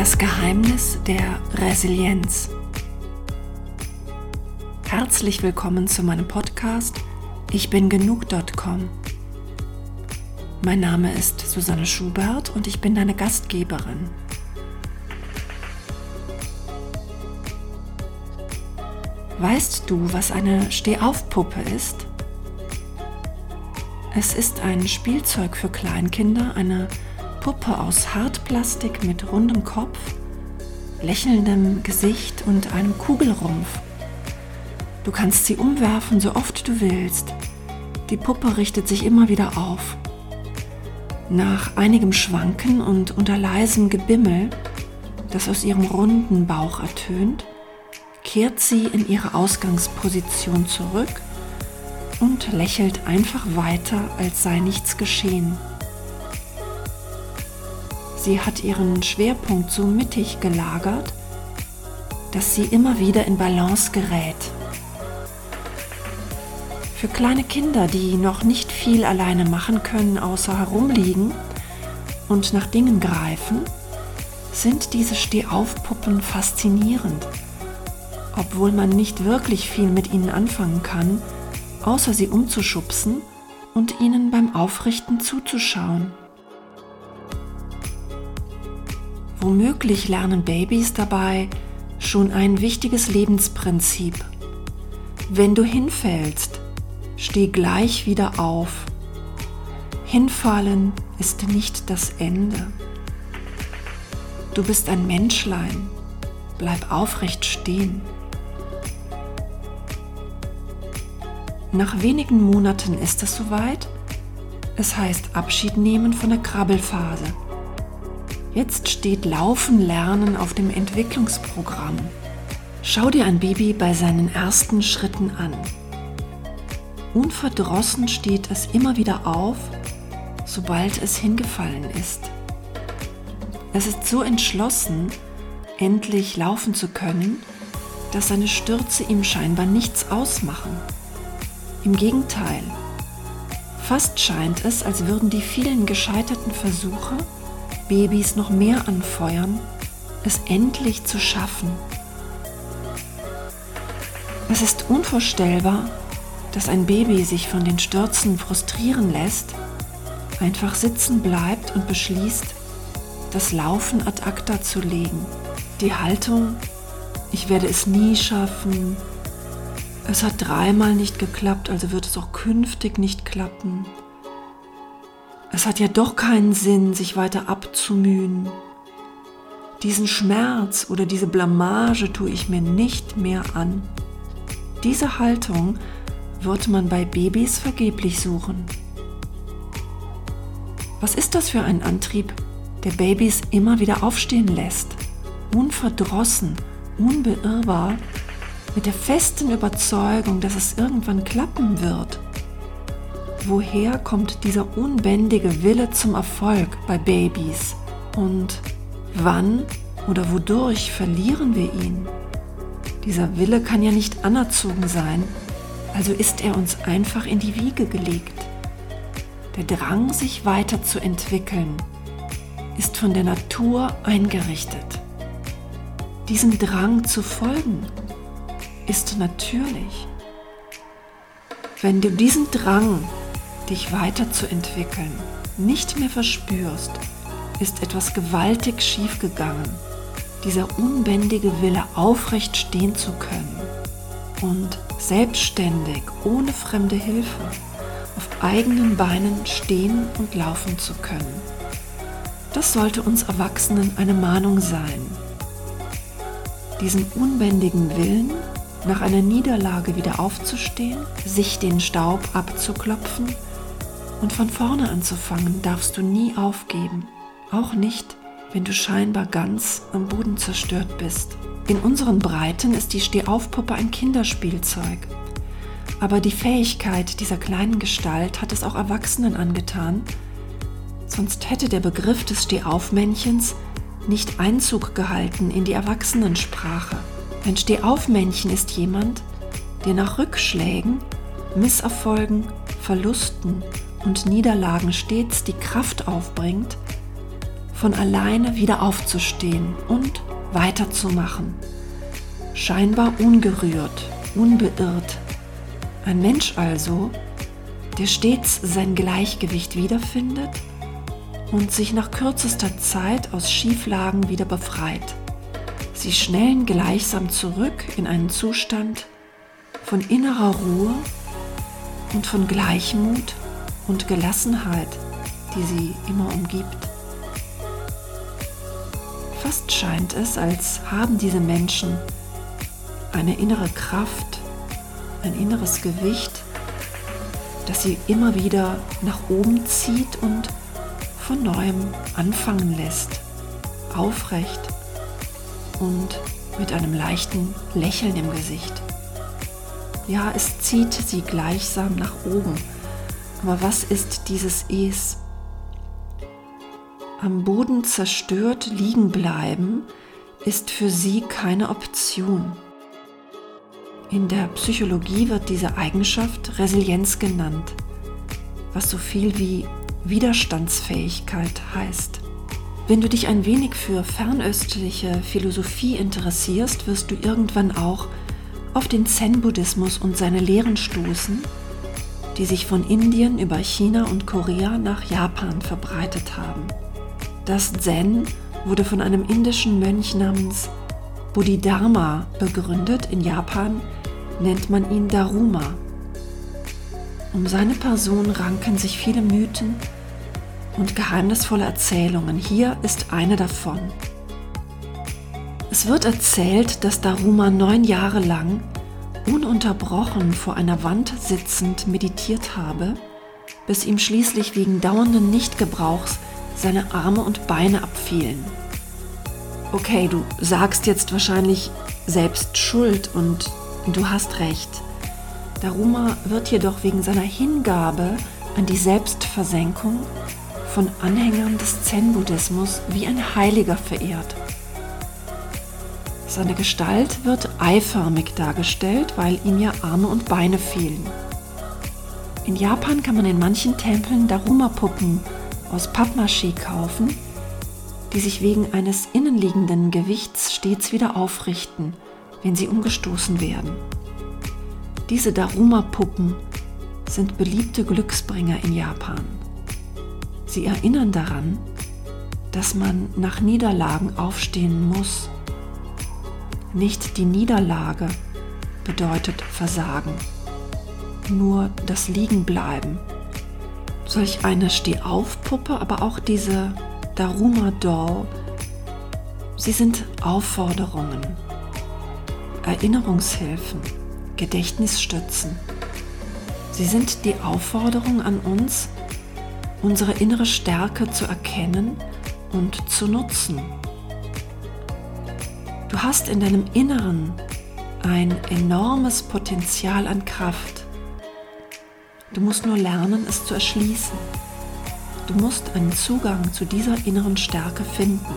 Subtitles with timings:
[0.00, 2.48] Das Geheimnis der Resilienz.
[4.88, 6.96] Herzlich willkommen zu meinem Podcast
[7.52, 8.88] Ich bin genug.com.
[10.62, 14.08] Mein Name ist Susanne Schubert und ich bin deine Gastgeberin.
[19.38, 22.06] Weißt du, was eine Stehaufpuppe ist?
[24.16, 26.88] Es ist ein Spielzeug für Kleinkinder, eine
[27.40, 29.98] Puppe aus Hartplastik mit rundem Kopf,
[31.00, 33.78] lächelndem Gesicht und einem Kugelrumpf.
[35.04, 37.32] Du kannst sie umwerfen, so oft du willst.
[38.10, 39.96] Die Puppe richtet sich immer wieder auf.
[41.30, 44.50] Nach einigem Schwanken und unter leisem Gebimmel,
[45.30, 47.46] das aus ihrem runden Bauch ertönt,
[48.22, 51.22] kehrt sie in ihre Ausgangsposition zurück
[52.20, 55.56] und lächelt einfach weiter, als sei nichts geschehen.
[58.20, 61.14] Sie hat ihren Schwerpunkt so mittig gelagert,
[62.32, 64.36] dass sie immer wieder in Balance gerät.
[66.96, 71.32] Für kleine Kinder, die noch nicht viel alleine machen können, außer herumliegen
[72.28, 73.62] und nach Dingen greifen,
[74.52, 77.26] sind diese Stehaufpuppen faszinierend,
[78.36, 81.22] obwohl man nicht wirklich viel mit ihnen anfangen kann,
[81.82, 83.22] außer sie umzuschubsen
[83.72, 86.12] und ihnen beim Aufrichten zuzuschauen.
[89.50, 91.48] Womöglich lernen Babys dabei
[91.98, 94.14] schon ein wichtiges Lebensprinzip.
[95.28, 96.60] Wenn du hinfällst,
[97.16, 98.84] steh gleich wieder auf.
[100.04, 102.68] Hinfallen ist nicht das Ende.
[104.54, 105.88] Du bist ein Menschlein,
[106.56, 108.02] bleib aufrecht stehen.
[111.72, 113.88] Nach wenigen Monaten ist es soweit.
[114.76, 117.24] Es heißt Abschied nehmen von der Krabbelphase.
[118.52, 121.96] Jetzt steht Laufen lernen auf dem Entwicklungsprogramm.
[122.82, 125.54] Schau dir ein Baby bei seinen ersten Schritten an.
[127.14, 129.56] Unverdrossen steht es immer wieder auf,
[130.46, 132.28] sobald es hingefallen ist.
[133.72, 135.12] Es ist so entschlossen,
[135.78, 137.40] endlich laufen zu können,
[138.10, 140.76] dass seine Stürze ihm scheinbar nichts ausmachen.
[141.84, 142.64] Im Gegenteil,
[143.84, 147.16] fast scheint es, als würden die vielen gescheiterten Versuche
[147.90, 149.58] Babys noch mehr anfeuern,
[150.22, 151.68] es endlich zu schaffen.
[154.48, 155.90] Es ist unvorstellbar,
[156.52, 159.56] dass ein Baby sich von den Stürzen frustrieren lässt,
[160.38, 162.54] einfach sitzen bleibt und beschließt,
[163.32, 165.26] das Laufen ad acta zu legen.
[165.80, 166.54] Die Haltung,
[167.32, 168.96] ich werde es nie schaffen,
[170.06, 173.84] es hat dreimal nicht geklappt, also wird es auch künftig nicht klappen.
[175.52, 178.48] Es hat ja doch keinen Sinn, sich weiter abzumühen.
[179.82, 183.82] Diesen Schmerz oder diese Blamage tue ich mir nicht mehr an.
[184.84, 185.78] Diese Haltung
[186.40, 188.64] wird man bei Babys vergeblich suchen.
[191.00, 192.32] Was ist das für ein Antrieb,
[192.84, 194.88] der Babys immer wieder aufstehen lässt,
[195.54, 196.54] unverdrossen,
[196.98, 197.96] unbeirrbar,
[198.74, 202.09] mit der festen Überzeugung, dass es irgendwann klappen wird?
[203.50, 207.74] Woher kommt dieser unbändige Wille zum Erfolg bei Babys
[208.16, 208.60] und
[209.14, 209.64] wann
[210.06, 212.06] oder wodurch verlieren wir ihn?
[213.04, 215.24] Dieser Wille kann ja nicht anerzogen sein,
[215.94, 218.32] also ist er uns einfach in die Wiege gelegt.
[219.56, 221.74] Der Drang, sich weiterzuentwickeln,
[222.78, 225.00] ist von der Natur eingerichtet.
[226.28, 227.84] Diesem Drang zu folgen
[228.86, 230.06] ist natürlich.
[231.82, 233.02] Wenn du diesen Drang
[233.70, 235.12] dich weiterzuentwickeln,
[235.56, 236.90] nicht mehr verspürst,
[237.60, 239.68] ist etwas gewaltig schiefgegangen.
[240.44, 243.60] Dieser unbändige Wille, aufrecht stehen zu können
[244.42, 247.44] und selbstständig, ohne fremde Hilfe,
[248.16, 251.40] auf eigenen Beinen stehen und laufen zu können.
[252.52, 255.06] Das sollte uns Erwachsenen eine Mahnung sein.
[256.80, 258.30] Diesen unbändigen Willen,
[258.88, 263.26] nach einer Niederlage wieder aufzustehen, sich den Staub abzuklopfen
[264.20, 267.08] und von vorne anzufangen darfst du nie aufgeben,
[267.50, 268.16] auch nicht,
[268.52, 271.36] wenn du scheinbar ganz am Boden zerstört bist.
[271.68, 274.98] In unseren Breiten ist die Stehaufpuppe ein Kinderspielzeug.
[276.00, 280.02] Aber die Fähigkeit dieser kleinen Gestalt hat es auch Erwachsenen angetan,
[281.06, 283.54] sonst hätte der Begriff des Stehaufmännchens
[284.08, 286.96] nicht Einzug gehalten in die Erwachsenensprache.
[287.44, 289.22] Ein Stehaufmännchen ist jemand,
[289.84, 290.98] der nach Rückschlägen,
[291.54, 292.44] Misserfolgen,
[292.80, 293.62] Verlusten
[294.04, 296.76] und Niederlagen stets die Kraft aufbringt,
[297.74, 301.54] von alleine wieder aufzustehen und weiterzumachen.
[302.54, 305.18] Scheinbar ungerührt, unbeirrt.
[306.04, 307.10] Ein Mensch also,
[307.98, 310.50] der stets sein Gleichgewicht wiederfindet
[311.52, 315.14] und sich nach kürzester Zeit aus Schieflagen wieder befreit.
[315.92, 319.06] Sie schnellen gleichsam zurück in einen Zustand
[319.84, 320.94] von innerer Ruhe
[322.14, 323.34] und von Gleichmut
[323.90, 324.86] und Gelassenheit,
[325.56, 326.88] die sie immer umgibt.
[329.42, 331.98] Fast scheint es, als haben diese Menschen
[333.10, 334.38] eine innere Kraft,
[335.24, 336.30] ein inneres Gewicht,
[337.66, 340.46] das sie immer wieder nach oben zieht und
[341.18, 343.20] von neuem anfangen lässt,
[343.96, 344.60] aufrecht
[345.80, 346.20] und
[346.60, 348.82] mit einem leichten Lächeln im Gesicht.
[350.06, 352.54] Ja, es zieht sie gleichsam nach oben.
[353.42, 355.16] Aber was ist dieses Es?
[357.22, 359.82] Am Boden zerstört liegen bleiben
[360.44, 362.52] ist für sie keine Option.
[364.10, 367.74] In der Psychologie wird diese Eigenschaft Resilienz genannt,
[368.72, 369.66] was so viel wie
[370.04, 372.20] Widerstandsfähigkeit heißt.
[372.88, 378.08] Wenn du dich ein wenig für fernöstliche Philosophie interessierst, wirst du irgendwann auch
[378.74, 381.42] auf den Zen-Buddhismus und seine Lehren stoßen,
[382.40, 386.62] die sich von Indien über China und Korea nach Japan verbreitet haben.
[387.44, 388.24] Das Zen
[388.64, 390.70] wurde von einem indischen Mönch namens
[391.34, 393.08] Bodhidharma begründet.
[393.10, 393.82] In Japan
[394.40, 395.74] nennt man ihn Daruma.
[397.34, 399.74] Um seine Person ranken sich viele Mythen
[400.78, 402.38] und geheimnisvolle Erzählungen.
[402.38, 403.80] Hier ist eine davon.
[405.70, 408.62] Es wird erzählt, dass Daruma neun Jahre lang
[409.26, 412.94] ununterbrochen vor einer Wand sitzend meditiert habe,
[413.66, 416.18] bis ihm schließlich wegen dauernden Nichtgebrauchs
[416.56, 418.44] seine Arme und Beine abfielen.
[419.72, 421.70] Okay, du sagst jetzt wahrscheinlich
[422.06, 423.50] selbst Schuld und
[423.92, 424.68] du hast recht.
[425.62, 428.16] Daruma wird jedoch wegen seiner Hingabe
[428.56, 430.00] an die Selbstversenkung
[430.74, 434.34] von Anhängern des Zen-Buddhismus wie ein Heiliger verehrt.
[436.40, 441.04] Seine Gestalt wird eiförmig dargestellt, weil ihm ja Arme und Beine fehlen.
[442.46, 445.20] In Japan kann man in manchen Tempeln Daruma-Puppen
[445.70, 447.14] aus Pappmaché kaufen,
[448.14, 451.92] die sich wegen eines innenliegenden Gewichts stets wieder aufrichten,
[452.42, 453.72] wenn sie umgestoßen werden.
[455.10, 456.34] Diese Daruma-Puppen
[457.06, 459.26] sind beliebte Glücksbringer in Japan.
[460.46, 461.58] Sie erinnern daran,
[462.50, 465.28] dass man nach Niederlagen aufstehen muss
[466.72, 468.08] nicht die Niederlage
[468.84, 470.14] bedeutet Versagen,
[471.28, 472.98] nur das Liegenbleiben.
[474.06, 476.72] Solch eine Stehaufpuppe, aber auch diese
[477.14, 478.26] Daruma Doll,
[479.56, 481.20] sie sind Aufforderungen,
[482.64, 483.80] Erinnerungshilfen,
[484.36, 485.56] Gedächtnisstützen.
[486.72, 488.88] Sie sind die Aufforderung an uns,
[489.82, 491.96] unsere innere Stärke zu erkennen
[492.52, 493.60] und zu nutzen.
[495.90, 497.32] Du hast in deinem Inneren
[498.04, 500.84] ein enormes Potenzial an Kraft.
[502.32, 504.16] Du musst nur lernen, es zu erschließen.
[505.26, 508.34] Du musst einen Zugang zu dieser inneren Stärke finden.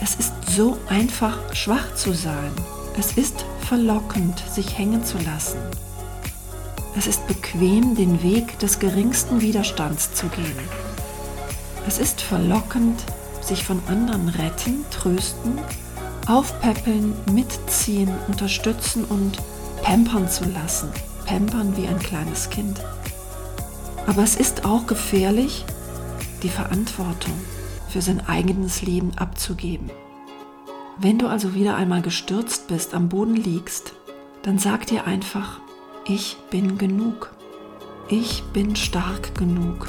[0.00, 2.52] Es ist so einfach, schwach zu sein.
[2.96, 5.58] Es ist verlockend, sich hängen zu lassen.
[6.96, 10.58] Es ist bequem, den Weg des geringsten Widerstands zu gehen.
[11.88, 13.02] Es ist verlockend,
[13.40, 15.58] sich von anderen retten, trösten
[16.28, 19.38] aufpäppeln, mitziehen, unterstützen und
[19.82, 20.90] pampern zu lassen.
[21.24, 22.80] Pampern wie ein kleines Kind.
[24.06, 25.64] Aber es ist auch gefährlich,
[26.42, 27.34] die Verantwortung
[27.88, 29.90] für sein eigenes Leben abzugeben.
[30.98, 33.94] Wenn du also wieder einmal gestürzt bist, am Boden liegst,
[34.42, 35.60] dann sag dir einfach,
[36.06, 37.32] ich bin genug.
[38.08, 39.88] Ich bin stark genug,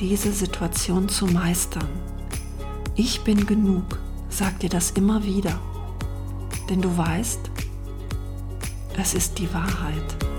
[0.00, 1.88] diese Situation zu meistern.
[2.96, 5.58] Ich bin genug Sag dir das immer wieder,
[6.68, 7.50] denn du weißt,
[9.00, 10.37] es ist die Wahrheit.